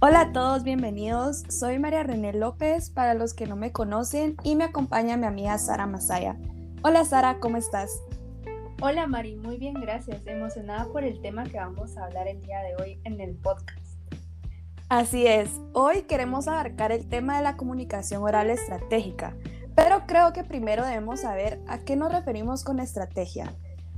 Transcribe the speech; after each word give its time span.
Hola 0.00 0.20
a 0.20 0.32
todos, 0.32 0.62
bienvenidos. 0.62 1.42
Soy 1.48 1.80
María 1.80 2.04
René 2.04 2.32
López, 2.32 2.88
para 2.88 3.14
los 3.14 3.34
que 3.34 3.48
no 3.48 3.56
me 3.56 3.72
conocen, 3.72 4.36
y 4.44 4.54
me 4.54 4.62
acompaña 4.62 5.16
mi 5.16 5.26
amiga 5.26 5.58
Sara 5.58 5.88
Masaya. 5.88 6.36
Hola 6.84 7.04
Sara, 7.04 7.40
¿cómo 7.40 7.56
estás? 7.56 7.90
Hola 8.80 9.08
Mari, 9.08 9.34
muy 9.34 9.58
bien, 9.58 9.74
gracias. 9.74 10.24
Emocionada 10.24 10.84
por 10.92 11.02
el 11.02 11.20
tema 11.20 11.42
que 11.42 11.58
vamos 11.58 11.96
a 11.96 12.04
hablar 12.04 12.28
el 12.28 12.40
día 12.40 12.60
de 12.60 12.80
hoy 12.80 13.00
en 13.02 13.20
el 13.20 13.34
podcast. 13.34 13.98
Así 14.88 15.26
es, 15.26 15.50
hoy 15.72 16.02
queremos 16.02 16.46
abarcar 16.46 16.92
el 16.92 17.08
tema 17.08 17.36
de 17.36 17.42
la 17.42 17.56
comunicación 17.56 18.22
oral 18.22 18.50
estratégica, 18.50 19.36
pero 19.74 20.06
creo 20.06 20.32
que 20.32 20.44
primero 20.44 20.86
debemos 20.86 21.22
saber 21.22 21.60
a 21.66 21.78
qué 21.78 21.96
nos 21.96 22.12
referimos 22.12 22.62
con 22.62 22.78
estrategia. 22.78 23.52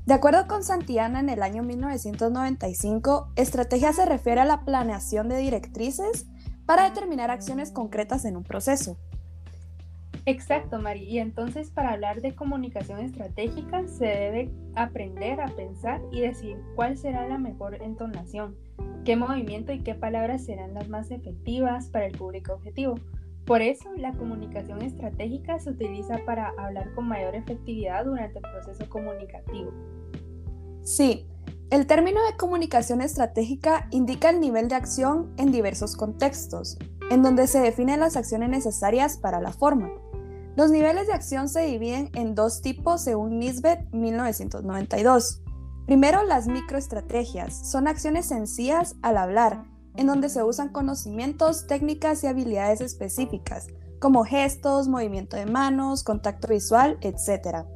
De 0.06 0.14
acuerdo 0.14 0.46
con 0.46 0.64
Santiana, 0.64 1.20
en 1.20 1.28
el 1.28 1.42
año 1.42 1.62
1995, 1.62 3.32
estrategia 3.36 3.92
se 3.92 4.06
refiere 4.06 4.40
a 4.40 4.46
la 4.46 4.64
planeación 4.64 5.28
de 5.28 5.36
directrices 5.36 6.26
para 6.66 6.84
determinar 6.88 7.30
acciones 7.30 7.70
concretas 7.70 8.24
en 8.24 8.36
un 8.36 8.44
proceso. 8.44 8.96
Exacto, 10.26 10.78
Mari. 10.78 11.04
Y 11.04 11.18
entonces 11.18 11.70
para 11.70 11.92
hablar 11.92 12.20
de 12.20 12.34
comunicación 12.34 13.00
estratégica 13.00 13.86
se 13.86 14.04
debe 14.04 14.50
aprender 14.74 15.40
a 15.40 15.48
pensar 15.48 16.00
y 16.12 16.20
decidir 16.20 16.58
cuál 16.74 16.96
será 16.96 17.26
la 17.28 17.38
mejor 17.38 17.82
entonación, 17.82 18.56
qué 19.04 19.16
movimiento 19.16 19.72
y 19.72 19.80
qué 19.80 19.94
palabras 19.94 20.44
serán 20.44 20.74
las 20.74 20.88
más 20.88 21.10
efectivas 21.10 21.88
para 21.88 22.06
el 22.06 22.16
público 22.16 22.52
objetivo. 22.52 22.96
Por 23.50 23.62
eso, 23.62 23.90
la 23.96 24.12
comunicación 24.12 24.80
estratégica 24.80 25.58
se 25.58 25.70
utiliza 25.70 26.18
para 26.24 26.52
hablar 26.56 26.94
con 26.94 27.08
mayor 27.08 27.34
efectividad 27.34 28.04
durante 28.04 28.38
el 28.38 28.44
proceso 28.44 28.88
comunicativo. 28.88 29.72
Sí, 30.84 31.26
el 31.70 31.88
término 31.88 32.20
de 32.30 32.36
comunicación 32.36 33.00
estratégica 33.00 33.88
indica 33.90 34.30
el 34.30 34.38
nivel 34.38 34.68
de 34.68 34.76
acción 34.76 35.34
en 35.36 35.50
diversos 35.50 35.96
contextos, 35.96 36.78
en 37.10 37.24
donde 37.24 37.48
se 37.48 37.58
definen 37.58 37.98
las 37.98 38.16
acciones 38.16 38.50
necesarias 38.50 39.16
para 39.16 39.40
la 39.40 39.50
forma. 39.50 39.90
Los 40.54 40.70
niveles 40.70 41.08
de 41.08 41.14
acción 41.14 41.48
se 41.48 41.62
dividen 41.62 42.10
en 42.14 42.36
dos 42.36 42.62
tipos 42.62 43.02
según 43.02 43.40
Nisbet 43.40 43.84
1992. 43.90 45.42
Primero, 45.86 46.22
las 46.22 46.46
microestrategias. 46.46 47.68
Son 47.68 47.88
acciones 47.88 48.26
sencillas 48.26 48.94
al 49.02 49.16
hablar, 49.16 49.64
en 49.96 50.06
donde 50.06 50.28
se 50.28 50.42
usan 50.42 50.70
conocimientos, 50.70 51.66
técnicas 51.66 52.22
y 52.24 52.26
habilidades 52.26 52.80
específicas, 52.80 53.68
como 53.98 54.24
gestos, 54.24 54.88
movimiento 54.88 55.36
de 55.36 55.46
manos, 55.46 56.04
contacto 56.04 56.48
visual, 56.48 56.98
etc. 57.02 57.66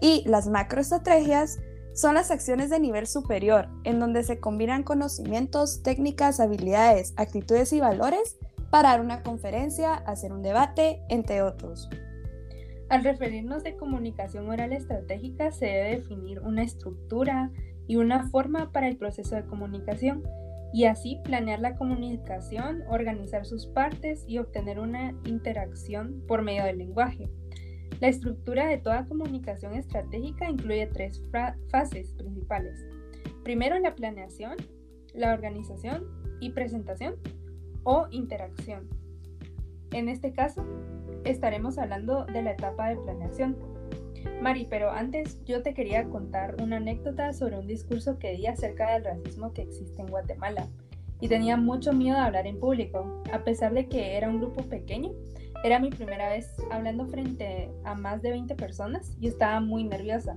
Y 0.00 0.24
las 0.26 0.48
macroestrategias 0.48 1.58
son 1.94 2.14
las 2.14 2.30
acciones 2.30 2.70
de 2.70 2.80
nivel 2.80 3.06
superior, 3.06 3.68
en 3.84 3.98
donde 3.98 4.22
se 4.22 4.38
combinan 4.38 4.84
conocimientos, 4.84 5.82
técnicas, 5.82 6.40
habilidades, 6.40 7.12
actitudes 7.16 7.72
y 7.72 7.80
valores 7.80 8.36
para 8.70 8.90
dar 8.90 9.00
una 9.00 9.22
conferencia, 9.22 9.94
hacer 9.94 10.32
un 10.32 10.42
debate, 10.42 11.02
entre 11.08 11.42
otros. 11.42 11.88
Al 12.88 13.04
referirnos 13.04 13.64
de 13.64 13.76
comunicación 13.76 14.48
oral 14.48 14.72
estratégica, 14.72 15.50
se 15.52 15.66
debe 15.66 15.90
definir 15.96 16.40
una 16.40 16.62
estructura 16.62 17.50
y 17.86 17.96
una 17.96 18.28
forma 18.30 18.72
para 18.72 18.88
el 18.88 18.96
proceso 18.96 19.34
de 19.34 19.44
comunicación 19.44 20.22
y 20.72 20.84
así 20.84 21.18
planear 21.24 21.60
la 21.60 21.76
comunicación, 21.76 22.82
organizar 22.88 23.46
sus 23.46 23.66
partes 23.66 24.24
y 24.26 24.38
obtener 24.38 24.78
una 24.78 25.14
interacción 25.24 26.22
por 26.26 26.42
medio 26.42 26.64
del 26.64 26.78
lenguaje. 26.78 27.28
La 28.00 28.08
estructura 28.08 28.66
de 28.66 28.78
toda 28.78 29.06
comunicación 29.06 29.74
estratégica 29.74 30.48
incluye 30.48 30.86
tres 30.86 31.22
fases 31.70 32.12
principales. 32.12 32.86
Primero 33.42 33.78
la 33.78 33.94
planeación, 33.94 34.56
la 35.14 35.32
organización 35.32 36.04
y 36.40 36.50
presentación 36.50 37.16
o 37.82 38.06
interacción. 38.10 38.88
En 39.92 40.08
este 40.08 40.32
caso, 40.32 40.64
estaremos 41.24 41.78
hablando 41.78 42.24
de 42.26 42.42
la 42.42 42.52
etapa 42.52 42.90
de 42.90 42.96
planeación. 42.96 43.56
Mari, 44.40 44.66
pero 44.70 44.90
antes 44.90 45.42
yo 45.44 45.62
te 45.62 45.74
quería 45.74 46.04
contar 46.04 46.56
una 46.62 46.76
anécdota 46.76 47.32
sobre 47.32 47.58
un 47.58 47.66
discurso 47.66 48.18
que 48.18 48.32
di 48.32 48.46
acerca 48.46 48.92
del 48.92 49.04
racismo 49.04 49.52
que 49.52 49.62
existe 49.62 50.00
en 50.00 50.08
Guatemala. 50.08 50.68
Y 51.20 51.28
tenía 51.28 51.56
mucho 51.56 51.92
miedo 51.92 52.16
de 52.16 52.22
hablar 52.22 52.46
en 52.46 52.60
público, 52.60 53.22
a 53.32 53.42
pesar 53.42 53.74
de 53.74 53.88
que 53.88 54.16
era 54.16 54.28
un 54.28 54.38
grupo 54.38 54.62
pequeño 54.62 55.12
era 55.64 55.80
mi 55.80 55.90
primera 55.90 56.28
vez 56.28 56.54
hablando 56.70 57.06
frente 57.06 57.68
a 57.84 57.94
más 57.94 58.22
de 58.22 58.30
20 58.30 58.54
personas 58.54 59.12
y 59.20 59.26
estaba 59.26 59.60
muy 59.60 59.84
nerviosa. 59.84 60.36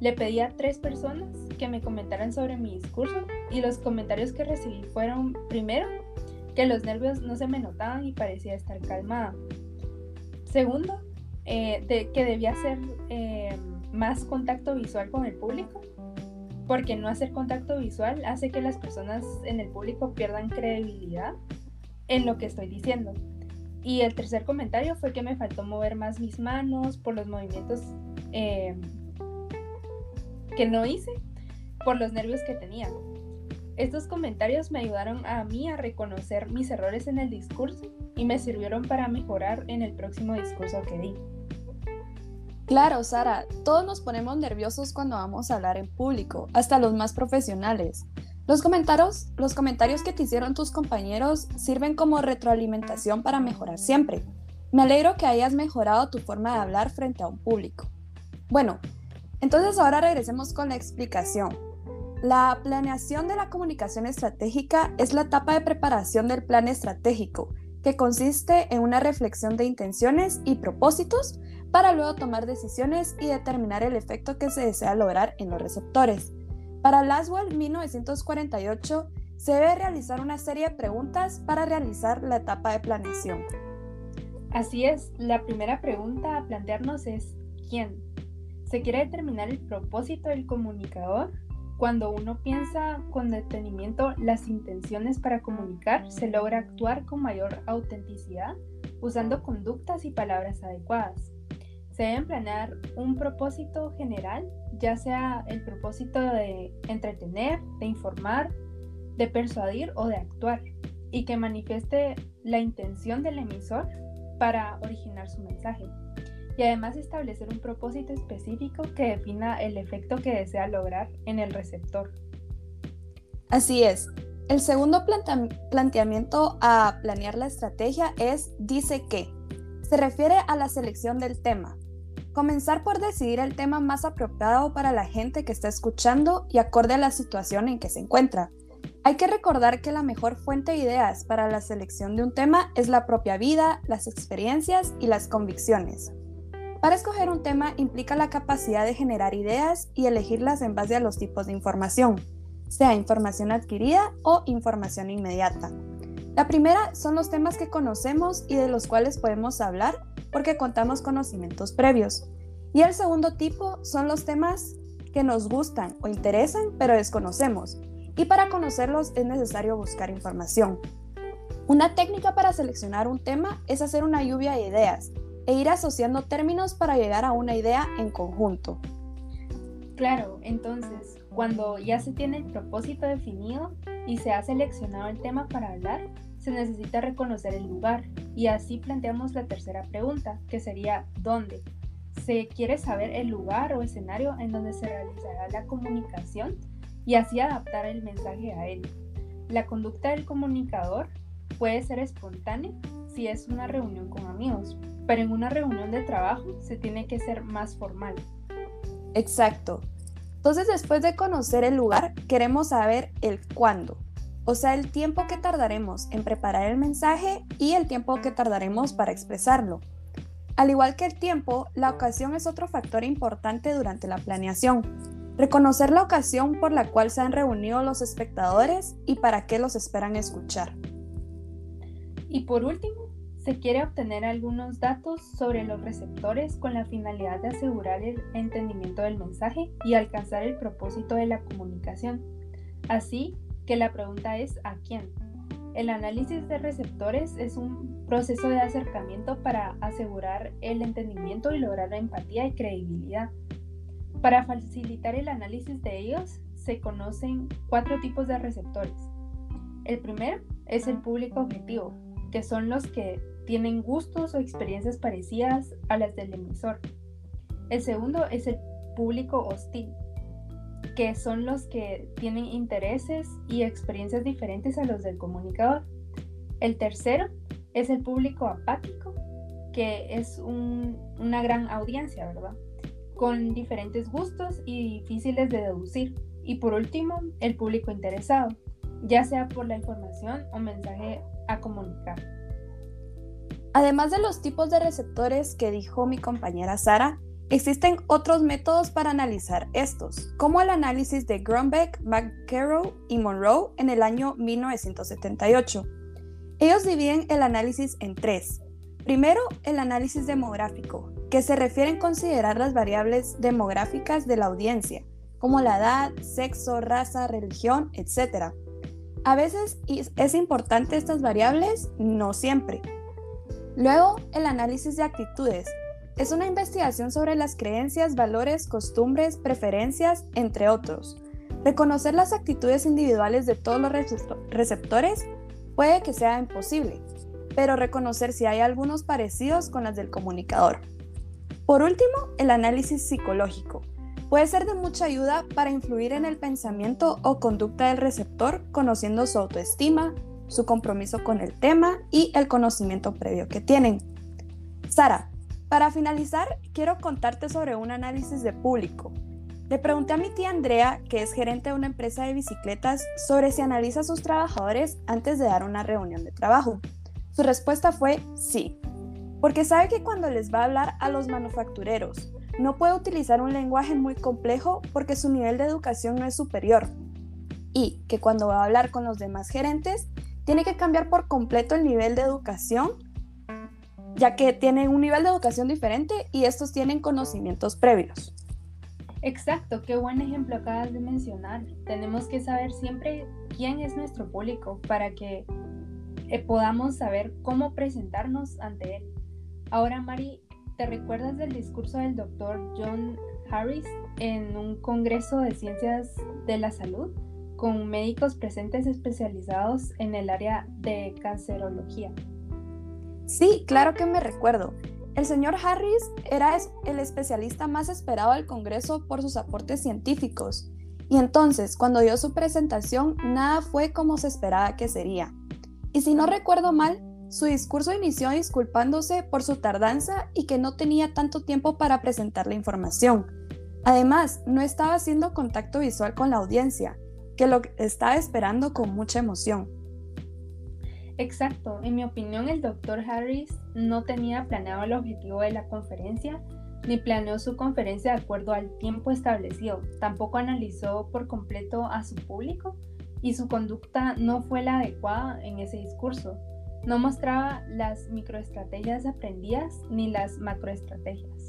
Le 0.00 0.12
pedí 0.12 0.40
a 0.40 0.48
tres 0.56 0.78
personas 0.78 1.28
que 1.58 1.68
me 1.68 1.80
comentaran 1.80 2.32
sobre 2.32 2.56
mi 2.56 2.74
discurso 2.74 3.26
y 3.50 3.60
los 3.60 3.78
comentarios 3.78 4.32
que 4.32 4.44
recibí 4.44 4.82
fueron, 4.92 5.36
primero, 5.48 5.86
que 6.56 6.66
los 6.66 6.82
nervios 6.82 7.20
no 7.20 7.36
se 7.36 7.46
me 7.46 7.60
notaban 7.60 8.04
y 8.04 8.12
parecía 8.12 8.54
estar 8.54 8.80
calmada. 8.80 9.34
Segundo, 10.44 10.98
eh, 11.44 11.84
de, 11.86 12.10
que 12.12 12.24
debía 12.24 12.52
hacer 12.52 12.78
eh, 13.08 13.56
más 13.92 14.24
contacto 14.24 14.74
visual 14.74 15.10
con 15.10 15.26
el 15.26 15.34
público, 15.34 15.80
porque 16.66 16.96
no 16.96 17.08
hacer 17.08 17.32
contacto 17.32 17.78
visual 17.78 18.22
hace 18.24 18.50
que 18.50 18.60
las 18.60 18.78
personas 18.78 19.24
en 19.44 19.60
el 19.60 19.68
público 19.68 20.14
pierdan 20.14 20.48
credibilidad 20.48 21.34
en 22.08 22.26
lo 22.26 22.38
que 22.38 22.46
estoy 22.46 22.68
diciendo. 22.68 23.12
Y 23.82 24.02
el 24.02 24.14
tercer 24.14 24.44
comentario 24.44 24.94
fue 24.94 25.12
que 25.12 25.22
me 25.22 25.36
faltó 25.36 25.62
mover 25.62 25.96
más 25.96 26.20
mis 26.20 26.38
manos 26.38 26.98
por 26.98 27.14
los 27.14 27.26
movimientos 27.26 27.80
eh, 28.32 28.76
que 30.56 30.66
no 30.66 30.84
hice, 30.84 31.10
por 31.84 31.98
los 31.98 32.12
nervios 32.12 32.40
que 32.46 32.54
tenía. 32.54 32.88
Estos 33.80 34.06
comentarios 34.06 34.70
me 34.70 34.80
ayudaron 34.80 35.24
a 35.24 35.42
mí 35.44 35.70
a 35.70 35.74
reconocer 35.78 36.50
mis 36.50 36.70
errores 36.70 37.06
en 37.06 37.18
el 37.18 37.30
discurso 37.30 37.86
y 38.14 38.26
me 38.26 38.38
sirvieron 38.38 38.82
para 38.82 39.08
mejorar 39.08 39.64
en 39.68 39.80
el 39.80 39.94
próximo 39.94 40.34
discurso 40.34 40.82
que 40.82 40.98
di. 40.98 41.14
Claro, 42.66 43.02
Sara, 43.04 43.46
todos 43.64 43.86
nos 43.86 44.02
ponemos 44.02 44.36
nerviosos 44.36 44.92
cuando 44.92 45.16
vamos 45.16 45.50
a 45.50 45.54
hablar 45.56 45.78
en 45.78 45.88
público, 45.88 46.48
hasta 46.52 46.78
los 46.78 46.92
más 46.92 47.14
profesionales. 47.14 48.04
Los 48.46 48.60
comentarios, 48.60 49.28
los 49.38 49.54
comentarios 49.54 50.02
que 50.02 50.12
te 50.12 50.24
hicieron 50.24 50.52
tus 50.52 50.72
compañeros 50.72 51.48
sirven 51.56 51.96
como 51.96 52.20
retroalimentación 52.20 53.22
para 53.22 53.40
mejorar 53.40 53.78
siempre. 53.78 54.22
Me 54.72 54.82
alegro 54.82 55.16
que 55.16 55.24
hayas 55.24 55.54
mejorado 55.54 56.10
tu 56.10 56.18
forma 56.18 56.52
de 56.52 56.58
hablar 56.58 56.90
frente 56.90 57.22
a 57.22 57.28
un 57.28 57.38
público. 57.38 57.88
Bueno, 58.50 58.78
entonces 59.40 59.78
ahora 59.78 60.02
regresemos 60.02 60.52
con 60.52 60.68
la 60.68 60.76
explicación. 60.76 61.69
La 62.22 62.60
planeación 62.62 63.28
de 63.28 63.36
la 63.36 63.48
comunicación 63.48 64.04
estratégica 64.04 64.92
es 64.98 65.14
la 65.14 65.22
etapa 65.22 65.54
de 65.54 65.62
preparación 65.62 66.28
del 66.28 66.44
plan 66.44 66.68
estratégico, 66.68 67.54
que 67.82 67.96
consiste 67.96 68.66
en 68.74 68.82
una 68.82 69.00
reflexión 69.00 69.56
de 69.56 69.64
intenciones 69.64 70.42
y 70.44 70.56
propósitos 70.56 71.40
para 71.70 71.94
luego 71.94 72.16
tomar 72.16 72.44
decisiones 72.44 73.16
y 73.20 73.26
determinar 73.28 73.82
el 73.82 73.96
efecto 73.96 74.36
que 74.36 74.50
se 74.50 74.66
desea 74.66 74.94
lograr 74.94 75.34
en 75.38 75.48
los 75.48 75.62
receptores. 75.62 76.34
Para 76.82 77.02
Laswell 77.02 77.56
1948 77.56 79.08
se 79.38 79.52
debe 79.54 79.74
realizar 79.76 80.20
una 80.20 80.36
serie 80.36 80.68
de 80.68 80.74
preguntas 80.74 81.40
para 81.46 81.64
realizar 81.64 82.22
la 82.22 82.36
etapa 82.36 82.72
de 82.72 82.80
planeación. 82.80 83.44
Así 84.50 84.84
es, 84.84 85.10
la 85.16 85.46
primera 85.46 85.80
pregunta 85.80 86.36
a 86.36 86.44
plantearnos 86.44 87.06
es 87.06 87.34
¿quién? 87.70 88.02
¿Se 88.64 88.82
quiere 88.82 89.06
determinar 89.06 89.48
el 89.48 89.58
propósito 89.58 90.28
del 90.28 90.44
comunicador? 90.44 91.32
Cuando 91.80 92.10
uno 92.10 92.42
piensa 92.42 93.00
con 93.10 93.30
detenimiento 93.30 94.12
las 94.18 94.48
intenciones 94.48 95.18
para 95.18 95.40
comunicar, 95.40 96.12
se 96.12 96.28
logra 96.28 96.58
actuar 96.58 97.06
con 97.06 97.22
mayor 97.22 97.62
autenticidad 97.66 98.54
usando 99.00 99.42
conductas 99.42 100.04
y 100.04 100.10
palabras 100.10 100.62
adecuadas. 100.62 101.32
Se 101.92 102.02
deben 102.02 102.26
planear 102.26 102.74
un 102.96 103.16
propósito 103.16 103.94
general 103.96 104.46
ya 104.78 104.94
sea 104.98 105.42
el 105.48 105.64
propósito 105.64 106.20
de 106.20 106.70
entretener, 106.86 107.60
de 107.78 107.86
informar, 107.86 108.50
de 109.16 109.28
persuadir 109.28 109.90
o 109.96 110.06
de 110.06 110.16
actuar, 110.16 110.62
y 111.10 111.24
que 111.24 111.38
manifieste 111.38 112.14
la 112.44 112.58
intención 112.58 113.22
del 113.22 113.38
emisor 113.38 113.88
para 114.38 114.78
originar 114.82 115.30
su 115.30 115.42
mensaje. 115.42 115.84
Y 116.60 116.62
además 116.62 116.94
establecer 116.94 117.48
un 117.50 117.58
propósito 117.58 118.12
específico 118.12 118.82
que 118.94 119.16
defina 119.16 119.62
el 119.62 119.78
efecto 119.78 120.16
que 120.16 120.34
desea 120.34 120.68
lograr 120.68 121.08
en 121.24 121.38
el 121.38 121.54
receptor. 121.54 122.12
Así 123.48 123.82
es. 123.82 124.08
El 124.50 124.60
segundo 124.60 125.06
planteamiento 125.70 126.58
a 126.60 126.98
planear 127.00 127.38
la 127.38 127.46
estrategia 127.46 128.12
es 128.18 128.50
dice 128.58 129.06
que. 129.08 129.32
Se 129.88 129.96
refiere 129.96 130.34
a 130.48 130.54
la 130.54 130.68
selección 130.68 131.18
del 131.18 131.40
tema, 131.40 131.78
Comenzar 132.34 132.84
por 132.84 133.00
decidir 133.00 133.40
el 133.40 133.56
tema 133.56 133.80
más 133.80 134.04
apropiado 134.04 134.74
para 134.74 134.92
la 134.92 135.06
gente 135.06 135.46
que 135.46 135.52
está 135.52 135.68
escuchando 135.68 136.46
y 136.50 136.58
acorde 136.58 136.92
a 136.92 136.98
la 136.98 137.10
situación 137.10 137.68
en 137.68 137.78
que 137.78 137.88
se 137.88 138.00
encuentra. 138.00 138.50
Hay 139.02 139.16
que 139.16 139.26
recordar 139.26 139.80
que 139.80 139.92
la 139.92 140.02
mejor 140.02 140.36
fuente 140.36 140.72
de 140.72 140.78
ideas 140.78 141.24
para 141.24 141.50
la 141.50 141.62
selección 141.62 142.16
de 142.16 142.22
un 142.22 142.34
tema 142.34 142.70
es 142.76 142.88
la 142.88 143.06
propia 143.06 143.38
vida, 143.38 143.80
las 143.86 144.06
experiencias 144.06 144.92
y 145.00 145.06
las 145.06 145.26
convicciones. 145.26 146.12
Para 146.80 146.94
escoger 146.94 147.28
un 147.28 147.42
tema 147.42 147.74
implica 147.76 148.16
la 148.16 148.30
capacidad 148.30 148.86
de 148.86 148.94
generar 148.94 149.34
ideas 149.34 149.90
y 149.94 150.06
elegirlas 150.06 150.62
en 150.62 150.74
base 150.74 150.96
a 150.96 151.00
los 151.00 151.18
tipos 151.18 151.46
de 151.46 151.52
información, 151.52 152.16
sea 152.68 152.94
información 152.94 153.52
adquirida 153.52 154.12
o 154.22 154.42
información 154.46 155.10
inmediata. 155.10 155.70
La 156.34 156.48
primera 156.48 156.94
son 156.94 157.16
los 157.16 157.28
temas 157.28 157.58
que 157.58 157.68
conocemos 157.68 158.46
y 158.48 158.54
de 158.54 158.68
los 158.68 158.86
cuales 158.86 159.18
podemos 159.18 159.60
hablar 159.60 160.00
porque 160.32 160.56
contamos 160.56 161.02
conocimientos 161.02 161.72
previos. 161.72 162.30
Y 162.72 162.80
el 162.80 162.94
segundo 162.94 163.34
tipo 163.34 163.84
son 163.84 164.08
los 164.08 164.24
temas 164.24 164.76
que 165.12 165.22
nos 165.22 165.50
gustan 165.50 165.96
o 166.00 166.08
interesan 166.08 166.68
pero 166.78 166.94
desconocemos. 166.94 167.78
Y 168.16 168.24
para 168.24 168.48
conocerlos 168.48 169.12
es 169.16 169.26
necesario 169.26 169.76
buscar 169.76 170.08
información. 170.08 170.78
Una 171.66 171.94
técnica 171.94 172.34
para 172.34 172.54
seleccionar 172.54 173.06
un 173.06 173.18
tema 173.18 173.62
es 173.66 173.82
hacer 173.82 174.02
una 174.02 174.22
lluvia 174.22 174.52
de 174.52 174.66
ideas 174.66 175.10
e 175.46 175.54
ir 175.54 175.68
asociando 175.68 176.22
términos 176.22 176.74
para 176.74 176.96
llegar 176.96 177.24
a 177.24 177.32
una 177.32 177.56
idea 177.56 177.86
en 177.98 178.10
conjunto. 178.10 178.78
Claro, 179.96 180.38
entonces, 180.42 181.18
cuando 181.34 181.78
ya 181.78 182.00
se 182.00 182.12
tiene 182.12 182.38
el 182.38 182.44
propósito 182.44 183.06
definido 183.06 183.72
y 184.06 184.16
se 184.16 184.32
ha 184.32 184.42
seleccionado 184.42 185.08
el 185.08 185.20
tema 185.20 185.46
para 185.46 185.72
hablar, 185.72 186.00
se 186.38 186.50
necesita 186.50 187.02
reconocer 187.02 187.54
el 187.54 187.66
lugar 187.68 188.04
y 188.34 188.46
así 188.46 188.78
planteamos 188.78 189.34
la 189.34 189.44
tercera 189.44 189.82
pregunta, 189.82 190.40
que 190.48 190.58
sería 190.58 191.04
¿dónde? 191.20 191.62
Se 192.24 192.48
quiere 192.48 192.78
saber 192.78 193.10
el 193.10 193.28
lugar 193.28 193.74
o 193.74 193.82
escenario 193.82 194.34
en 194.38 194.52
donde 194.52 194.72
se 194.72 194.86
realizará 194.86 195.48
la 195.52 195.66
comunicación 195.66 196.56
y 197.04 197.16
así 197.16 197.40
adaptar 197.40 197.86
el 197.86 198.02
mensaje 198.02 198.52
a 198.52 198.68
él. 198.68 198.88
La 199.48 199.66
conducta 199.66 200.10
del 200.10 200.24
comunicador 200.24 201.08
puede 201.58 201.82
ser 201.82 201.98
espontánea 201.98 202.72
si 203.14 203.26
es 203.26 203.48
una 203.48 203.66
reunión 203.66 204.08
con 204.08 204.26
amigos, 204.26 204.78
pero 205.10 205.22
en 205.22 205.32
una 205.32 205.50
reunión 205.50 205.90
de 205.90 206.04
trabajo 206.04 206.60
se 206.62 206.76
tiene 206.76 207.08
que 207.08 207.18
ser 207.18 207.42
más 207.42 207.74
formal. 207.74 208.14
Exacto. 209.14 209.80
Entonces, 210.36 210.68
después 210.68 211.02
de 211.02 211.16
conocer 211.16 211.64
el 211.64 211.74
lugar, 211.74 212.14
queremos 212.28 212.68
saber 212.68 213.10
el 213.20 213.40
cuándo, 213.52 213.96
o 214.44 214.54
sea, 214.54 214.74
el 214.74 214.92
tiempo 214.92 215.26
que 215.26 215.36
tardaremos 215.36 216.06
en 216.12 216.22
preparar 216.22 216.70
el 216.70 216.76
mensaje 216.76 217.44
y 217.58 217.72
el 217.72 217.88
tiempo 217.88 218.20
que 218.20 218.30
tardaremos 218.30 218.92
para 218.92 219.10
expresarlo. 219.10 219.80
Al 220.54 220.70
igual 220.70 220.94
que 220.94 221.06
el 221.06 221.18
tiempo, 221.18 221.66
la 221.74 221.90
ocasión 221.90 222.36
es 222.36 222.46
otro 222.46 222.68
factor 222.68 223.02
importante 223.02 223.74
durante 223.74 224.06
la 224.06 224.18
planeación. 224.18 224.82
Reconocer 225.36 225.90
la 225.90 226.02
ocasión 226.02 226.60
por 226.60 226.70
la 226.70 226.86
cual 226.86 227.10
se 227.10 227.20
han 227.20 227.32
reunido 227.32 227.82
los 227.82 228.00
espectadores 228.00 228.94
y 229.06 229.16
para 229.16 229.48
qué 229.48 229.58
los 229.58 229.74
esperan 229.74 230.14
escuchar. 230.14 230.72
Y 232.28 232.42
por 232.42 232.64
último, 232.64 232.99
se 233.50 233.58
quiere 233.58 233.82
obtener 233.82 234.24
algunos 234.24 234.78
datos 234.78 235.20
sobre 235.22 235.64
los 235.64 235.80
receptores 235.80 236.56
con 236.56 236.72
la 236.72 236.84
finalidad 236.84 237.40
de 237.40 237.48
asegurar 237.48 238.00
el 238.00 238.22
entendimiento 238.32 239.02
del 239.02 239.18
mensaje 239.18 239.72
y 239.84 239.94
alcanzar 239.94 240.44
el 240.44 240.54
propósito 240.54 241.16
de 241.16 241.26
la 241.26 241.40
comunicación. 241.40 242.22
Así 242.88 243.34
que 243.66 243.74
la 243.74 243.92
pregunta 243.92 244.38
es 244.38 244.60
¿a 244.62 244.76
quién? 244.86 245.10
El 245.74 245.90
análisis 245.90 246.46
de 246.46 246.58
receptores 246.58 247.36
es 247.38 247.56
un 247.56 248.04
proceso 248.06 248.48
de 248.48 248.60
acercamiento 248.60 249.42
para 249.42 249.74
asegurar 249.80 250.52
el 250.60 250.80
entendimiento 250.80 251.52
y 251.52 251.58
lograr 251.58 251.88
la 251.88 251.98
empatía 251.98 252.46
y 252.46 252.54
credibilidad. 252.54 253.30
Para 254.22 254.44
facilitar 254.44 255.16
el 255.16 255.28
análisis 255.28 255.82
de 255.82 255.98
ellos, 255.98 256.40
se 256.54 256.78
conocen 256.78 257.48
cuatro 257.68 257.98
tipos 258.00 258.28
de 258.28 258.38
receptores. 258.38 259.10
El 259.86 259.98
primero 259.98 260.40
es 260.66 260.86
el 260.86 260.98
público 260.98 261.40
objetivo, 261.40 261.92
que 262.30 262.44
son 262.44 262.68
los 262.68 262.86
que 262.86 263.18
tienen 263.50 263.82
gustos 263.82 264.32
o 264.36 264.38
experiencias 264.38 264.96
parecidas 264.96 265.74
a 265.88 265.98
las 265.98 266.14
del 266.14 266.32
emisor. 266.32 266.78
El 267.68 267.82
segundo 267.82 268.24
es 268.26 268.46
el 268.46 268.58
público 268.94 269.40
hostil, 269.40 269.92
que 270.94 271.16
son 271.16 271.44
los 271.44 271.66
que 271.66 272.08
tienen 272.14 272.44
intereses 272.44 273.28
y 273.48 273.64
experiencias 273.64 274.22
diferentes 274.22 274.78
a 274.78 274.84
los 274.84 275.02
del 275.02 275.18
comunicador. 275.18 275.82
El 276.60 276.78
tercero 276.78 277.26
es 277.74 277.90
el 277.90 278.04
público 278.04 278.46
apático, 278.46 279.16
que 279.72 280.14
es 280.14 280.38
una 280.38 281.42
gran 281.42 281.68
audiencia, 281.70 282.28
¿verdad? 282.28 282.54
Con 283.16 283.52
diferentes 283.52 284.12
gustos 284.12 284.62
y 284.64 285.00
difíciles 285.00 285.48
de 285.48 285.62
deducir. 285.62 286.14
Y 286.44 286.60
por 286.60 286.72
último, 286.72 287.20
el 287.40 287.56
público 287.56 287.90
interesado, 287.90 288.50
ya 289.02 289.24
sea 289.24 289.48
por 289.48 289.66
la 289.66 289.74
información 289.74 290.44
o 290.52 290.60
mensaje 290.60 291.20
a 291.48 291.58
comunicar. 291.58 292.39
Además 293.72 294.10
de 294.10 294.18
los 294.18 294.42
tipos 294.42 294.68
de 294.70 294.80
receptores 294.80 295.54
que 295.54 295.70
dijo 295.70 296.06
mi 296.06 296.18
compañera 296.18 296.76
Sara, 296.76 297.20
existen 297.50 297.98
otros 298.08 298.42
métodos 298.42 298.90
para 298.90 299.10
analizar 299.10 299.68
estos, 299.72 300.32
como 300.38 300.60
el 300.60 300.70
análisis 300.70 301.26
de 301.26 301.38
Grunbeck, 301.38 302.00
McCarroll 302.00 302.92
y 303.08 303.18
Monroe 303.18 303.70
en 303.76 303.88
el 303.88 304.02
año 304.02 304.34
1978. 304.36 305.84
Ellos 306.58 306.84
dividen 306.84 307.26
el 307.28 307.42
análisis 307.42 307.96
en 308.00 308.14
tres. 308.14 308.60
Primero, 309.04 309.40
el 309.62 309.78
análisis 309.78 310.26
demográfico, 310.26 311.12
que 311.30 311.42
se 311.42 311.56
refiere 311.56 311.92
a 311.92 311.98
considerar 311.98 312.58
las 312.58 312.74
variables 312.74 313.40
demográficas 313.40 314.26
de 314.26 314.36
la 314.36 314.46
audiencia, 314.46 315.04
como 315.38 315.60
la 315.60 315.78
edad, 315.78 316.12
sexo, 316.22 316.80
raza, 316.80 317.28
religión, 317.28 317.90
etc. 317.94 318.52
A 319.24 319.36
veces 319.36 319.78
es 320.16 320.34
importante 320.34 320.96
estas 320.96 321.22
variables, 321.22 321.88
no 321.98 322.34
siempre. 322.34 322.82
Luego, 323.80 324.16
el 324.34 324.44
análisis 324.44 324.96
de 324.96 325.04
actitudes. 325.04 325.66
Es 326.18 326.32
una 326.32 326.46
investigación 326.46 327.10
sobre 327.10 327.34
las 327.34 327.56
creencias, 327.56 328.14
valores, 328.14 328.68
costumbres, 328.68 329.38
preferencias, 329.38 330.26
entre 330.34 330.68
otros. 330.68 331.16
Reconocer 331.64 332.12
las 332.12 332.34
actitudes 332.34 332.84
individuales 332.84 333.46
de 333.46 333.54
todos 333.54 333.80
los 333.80 333.90
receptores 334.50 335.24
puede 335.76 336.02
que 336.02 336.12
sea 336.12 336.38
imposible, 336.38 337.00
pero 337.56 337.74
reconocer 337.74 338.34
si 338.34 338.44
hay 338.44 338.60
algunos 338.60 339.02
parecidos 339.02 339.70
con 339.70 339.84
las 339.84 339.96
del 339.96 340.10
comunicador. 340.10 340.82
Por 341.64 341.80
último, 341.80 342.28
el 342.36 342.50
análisis 342.50 343.08
psicológico. 343.08 343.80
Puede 344.28 344.46
ser 344.46 344.66
de 344.66 344.74
mucha 344.74 345.06
ayuda 345.06 345.46
para 345.54 345.70
influir 345.70 346.12
en 346.12 346.26
el 346.26 346.36
pensamiento 346.36 347.18
o 347.22 347.40
conducta 347.40 347.88
del 347.88 347.96
receptor 347.96 348.60
conociendo 348.72 349.26
su 349.26 349.38
autoestima, 349.38 350.14
su 350.50 350.66
compromiso 350.66 351.22
con 351.24 351.40
el 351.40 351.52
tema 351.54 351.98
y 352.10 352.32
el 352.34 352.48
conocimiento 352.48 353.14
previo 353.14 353.48
que 353.48 353.60
tienen. 353.60 353.98
Sara, 354.88 355.30
para 355.68 355.90
finalizar, 355.90 356.58
quiero 356.72 356.98
contarte 356.98 357.48
sobre 357.48 357.76
un 357.76 357.90
análisis 357.92 358.42
de 358.42 358.52
público. 358.52 359.12
Le 359.68 359.78
pregunté 359.78 360.14
a 360.14 360.16
mi 360.16 360.30
tía 360.30 360.50
Andrea, 360.50 361.00
que 361.08 361.22
es 361.22 361.32
gerente 361.32 361.70
de 361.70 361.76
una 361.76 361.86
empresa 361.86 362.24
de 362.24 362.34
bicicletas, 362.34 363.04
sobre 363.28 363.52
si 363.52 363.62
analiza 363.62 364.00
a 364.00 364.04
sus 364.04 364.20
trabajadores 364.20 364.98
antes 365.06 365.38
de 365.38 365.44
dar 365.44 365.62
una 365.62 365.84
reunión 365.84 366.24
de 366.24 366.32
trabajo. 366.32 366.80
Su 367.30 367.44
respuesta 367.44 367.92
fue 367.92 368.20
sí, 368.34 368.80
porque 369.40 369.64
sabe 369.64 369.88
que 369.88 370.02
cuando 370.02 370.28
les 370.28 370.52
va 370.52 370.62
a 370.62 370.64
hablar 370.64 370.94
a 370.98 371.08
los 371.08 371.28
manufactureros, 371.28 372.32
no 372.58 372.76
puede 372.76 372.94
utilizar 372.94 373.40
un 373.40 373.52
lenguaje 373.52 373.94
muy 373.94 374.16
complejo 374.16 374.82
porque 374.92 375.14
su 375.14 375.30
nivel 375.30 375.56
de 375.56 375.64
educación 375.64 376.16
no 376.16 376.26
es 376.26 376.34
superior. 376.34 376.88
Y 377.72 378.02
que 378.08 378.18
cuando 378.18 378.48
va 378.48 378.62
a 378.62 378.64
hablar 378.64 378.90
con 378.90 379.04
los 379.04 379.18
demás 379.18 379.48
gerentes, 379.48 380.08
tiene 380.50 380.64
que 380.64 380.74
cambiar 380.74 381.08
por 381.08 381.28
completo 381.28 381.76
el 381.76 381.84
nivel 381.84 382.16
de 382.16 382.22
educación, 382.22 382.94
ya 384.16 384.34
que 384.34 384.52
tienen 384.52 384.88
un 384.88 385.00
nivel 385.00 385.22
de 385.22 385.28
educación 385.28 385.68
diferente 385.68 386.12
y 386.32 386.42
estos 386.42 386.72
tienen 386.72 386.98
conocimientos 386.98 387.76
previos. 387.76 388.34
Exacto, 389.22 389.80
qué 389.82 389.94
buen 389.94 390.20
ejemplo 390.20 390.56
acabas 390.56 390.92
de 390.92 390.98
mencionar. 390.98 391.62
Tenemos 391.86 392.26
que 392.26 392.40
saber 392.40 392.72
siempre 392.72 393.28
quién 393.56 393.78
es 393.78 393.96
nuestro 393.96 394.28
público 394.28 394.80
para 394.88 395.14
que 395.14 395.44
eh, 396.26 396.40
podamos 396.40 396.96
saber 396.96 397.32
cómo 397.42 397.76
presentarnos 397.76 398.58
ante 398.58 398.96
él. 398.96 399.04
Ahora, 399.70 400.02
Mari, 400.02 400.40
¿te 400.76 400.86
recuerdas 400.86 401.36
del 401.36 401.52
discurso 401.52 401.98
del 401.98 402.16
doctor 402.16 402.74
John 402.76 403.16
Harris 403.52 403.86
en 404.18 404.56
un 404.56 404.80
congreso 404.80 405.42
de 405.42 405.54
ciencias 405.54 406.10
de 406.48 406.58
la 406.58 406.72
salud? 406.72 407.12
Con 407.60 407.88
médicos 407.88 408.36
presentes 408.36 408.86
especializados 408.86 409.92
en 409.98 410.14
el 410.14 410.30
área 410.30 410.66
de 410.78 411.14
cancerología. 411.20 412.10
Sí, 413.26 413.64
claro 413.66 413.92
que 413.92 414.06
me 414.06 414.18
recuerdo. 414.18 414.72
El 415.14 415.26
señor 415.26 415.56
Harris 415.62 416.10
era 416.30 416.56
el 416.86 416.98
especialista 416.98 417.68
más 417.68 417.90
esperado 417.90 418.32
del 418.32 418.46
Congreso 418.46 419.06
por 419.06 419.20
sus 419.20 419.36
aportes 419.36 419.82
científicos, 419.82 420.70
y 421.10 421.18
entonces, 421.18 421.76
cuando 421.76 422.00
dio 422.00 422.16
su 422.16 422.32
presentación, 422.32 423.16
nada 423.22 423.60
fue 423.60 423.92
como 423.92 424.16
se 424.16 424.28
esperaba 424.28 424.76
que 424.76 424.88
sería. 424.88 425.34
Y 425.92 426.00
si 426.00 426.14
no 426.14 426.24
recuerdo 426.24 426.72
mal, 426.72 427.02
su 427.28 427.44
discurso 427.44 427.92
inició 427.92 428.30
disculpándose 428.30 429.22
por 429.24 429.42
su 429.42 429.56
tardanza 429.56 430.30
y 430.34 430.46
que 430.46 430.56
no 430.56 430.76
tenía 430.76 431.12
tanto 431.12 431.42
tiempo 431.44 431.76
para 431.76 432.00
presentar 432.00 432.46
la 432.46 432.54
información. 432.54 433.26
Además, 433.84 434.40
no 434.46 434.62
estaba 434.62 434.94
haciendo 434.94 435.34
contacto 435.34 435.80
visual 435.80 436.14
con 436.14 436.30
la 436.30 436.36
audiencia, 436.36 436.96
que 437.40 437.46
lo 437.46 437.62
estaba 437.78 438.16
esperando 438.16 438.74
con 438.74 438.94
mucha 438.94 439.18
emoción. 439.18 439.66
Exacto, 441.16 441.80
en 441.82 441.94
mi 441.94 442.04
opinión 442.04 442.50
el 442.50 442.60
doctor 442.60 443.00
Harris 443.00 443.48
no 443.74 444.02
tenía 444.02 444.46
planeado 444.46 444.82
el 444.82 444.92
objetivo 444.92 445.40
de 445.40 445.50
la 445.50 445.66
conferencia, 445.66 446.38
ni 446.86 446.98
planeó 446.98 447.38
su 447.38 447.56
conferencia 447.56 448.12
de 448.12 448.20
acuerdo 448.20 448.52
al 448.52 448.76
tiempo 448.76 449.10
establecido, 449.10 449.80
tampoco 450.00 450.36
analizó 450.36 451.08
por 451.10 451.28
completo 451.28 451.86
a 451.86 452.04
su 452.04 452.14
público 452.14 452.76
y 453.22 453.32
su 453.32 453.48
conducta 453.48 454.16
no 454.18 454.42
fue 454.42 454.62
la 454.62 454.78
adecuada 454.78 455.42
en 455.42 455.60
ese 455.60 455.78
discurso. 455.78 456.36
No 456.84 456.98
mostraba 456.98 457.62
las 457.70 458.10
microestrategias 458.10 459.06
aprendidas 459.06 459.80
ni 459.88 460.10
las 460.10 460.36
macroestrategias. 460.36 461.48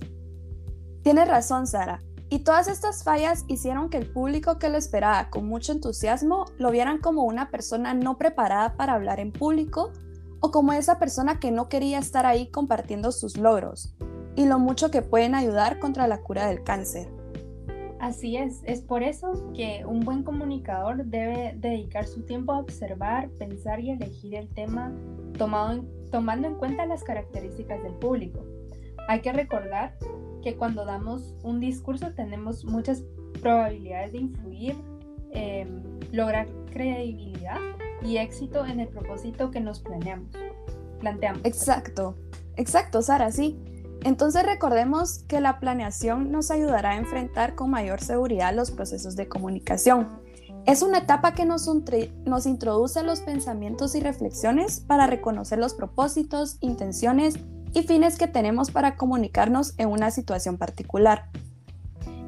Tienes 1.04 1.28
razón, 1.28 1.68
Sara. 1.68 2.02
Y 2.32 2.40
todas 2.40 2.70
estas 2.70 3.04
fallas 3.04 3.44
hicieron 3.50 3.90
que 3.90 3.98
el 3.98 4.10
público 4.10 4.58
que 4.58 4.70
lo 4.70 4.78
esperaba 4.78 5.30
con 5.30 5.46
mucho 5.46 5.74
entusiasmo 5.74 6.46
lo 6.58 6.72
vieran 6.72 7.00
como 7.00 7.24
una 7.24 7.52
persona 7.52 7.94
no 7.94 8.18
preparada 8.18 8.78
para 8.78 8.94
hablar 8.94 9.20
en 9.20 9.34
público 9.34 9.92
o 10.40 10.50
como 10.50 10.72
esa 10.72 10.98
persona 10.98 11.42
que 11.42 11.52
no 11.52 11.68
quería 11.68 12.00
estar 12.00 12.26
ahí 12.26 12.48
compartiendo 12.48 13.12
sus 13.12 13.36
logros 13.36 13.94
y 14.38 14.46
lo 14.46 14.60
mucho 14.60 14.92
que 14.92 15.02
pueden 15.02 15.36
ayudar 15.36 15.80
contra 15.80 16.08
la 16.08 16.22
cura 16.22 16.48
del 16.48 16.64
cáncer. 16.64 17.10
Así 18.00 18.38
es, 18.38 18.62
es 18.64 18.80
por 18.80 19.04
eso 19.04 19.52
que 19.54 19.84
un 19.86 20.00
buen 20.00 20.24
comunicador 20.24 21.04
debe 21.04 21.54
dedicar 21.58 22.08
su 22.08 22.22
tiempo 22.22 22.54
a 22.54 22.60
observar, 22.60 23.30
pensar 23.32 23.82
y 23.82 23.92
elegir 23.92 24.36
el 24.36 24.48
tema 24.48 24.94
tomando 25.38 26.48
en 26.48 26.56
cuenta 26.56 26.86
las 26.86 27.04
características 27.04 27.84
del 27.84 27.94
público. 27.96 28.40
Hay 29.10 29.20
que 29.20 29.34
recordar 29.34 29.98
que 30.42 30.56
cuando 30.56 30.86
damos 30.86 31.36
un 31.44 31.60
discurso 31.60 32.12
tenemos 32.14 32.66
muchas 32.66 33.04
probabilidades 33.42 34.12
de 34.12 34.18
influir, 34.20 34.76
em, 35.32 35.82
lograr 36.12 36.48
credibilidad 36.72 37.58
y 38.04 38.18
éxito 38.18 38.66
en 38.66 38.80
el 38.80 38.88
propósito 38.88 39.52
que 39.52 39.60
nos 39.60 39.80
planeamos, 39.80 40.32
planteamos. 41.00 41.42
Exacto, 41.46 42.18
exacto, 42.56 43.02
Sara, 43.02 43.32
sí. 43.32 43.60
Entonces 44.04 44.44
recordemos 44.44 45.20
que 45.28 45.40
la 45.42 45.60
planeación 45.60 46.32
nos 46.32 46.50
ayudará 46.50 46.92
a 46.92 46.98
enfrentar 46.98 47.54
con 47.54 47.70
mayor 47.70 48.02
seguridad 48.02 48.54
los 48.54 48.72
procesos 48.72 49.16
de 49.16 49.28
comunicación. 49.28 50.08
Es 50.66 50.84
una 50.84 51.00
etapa 51.00 51.34
que 51.34 51.46
nos, 51.46 51.70
nos 52.26 52.46
introduce 52.46 53.04
los 53.04 53.22
pensamientos 53.22 53.96
y 53.96 54.00
reflexiones 54.00 54.80
para 54.80 55.08
reconocer 55.08 55.60
los 55.60 55.74
propósitos, 55.74 56.58
intenciones 56.62 57.40
y 57.74 57.84
fines 57.84 58.18
que 58.18 58.28
tenemos 58.28 58.72
para 58.72 58.96
comunicarnos 58.96 59.74
en 59.78 59.90
una 59.90 60.12
situación 60.12 60.58
particular. 60.58 61.30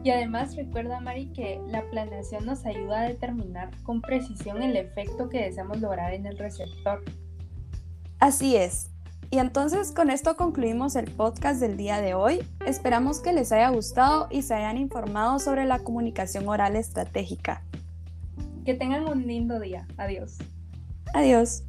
Y 0.03 0.11
además 0.11 0.55
recuerda, 0.55 0.99
Mari, 0.99 1.27
que 1.27 1.61
la 1.69 1.89
planeación 1.89 2.45
nos 2.45 2.65
ayuda 2.65 3.01
a 3.01 3.07
determinar 3.07 3.71
con 3.83 4.01
precisión 4.01 4.61
el 4.61 4.75
efecto 4.75 5.29
que 5.29 5.41
deseamos 5.41 5.79
lograr 5.79 6.13
en 6.13 6.25
el 6.25 6.37
receptor. 6.37 7.03
Así 8.19 8.57
es. 8.57 8.89
Y 9.31 9.39
entonces 9.39 9.91
con 9.91 10.11
esto 10.11 10.35
concluimos 10.35 10.95
el 10.95 11.09
podcast 11.09 11.59
del 11.59 11.77
día 11.77 12.01
de 12.01 12.13
hoy. 12.13 12.45
Esperamos 12.67 13.19
que 13.19 13.33
les 13.33 13.51
haya 13.51 13.69
gustado 13.69 14.27
y 14.29 14.43
se 14.43 14.53
hayan 14.53 14.77
informado 14.77 15.39
sobre 15.39 15.65
la 15.65 15.79
comunicación 15.79 16.47
oral 16.47 16.75
estratégica. 16.75 17.63
Que 18.65 18.75
tengan 18.75 19.07
un 19.07 19.25
lindo 19.25 19.59
día. 19.59 19.87
Adiós. 19.97 20.37
Adiós. 21.13 21.63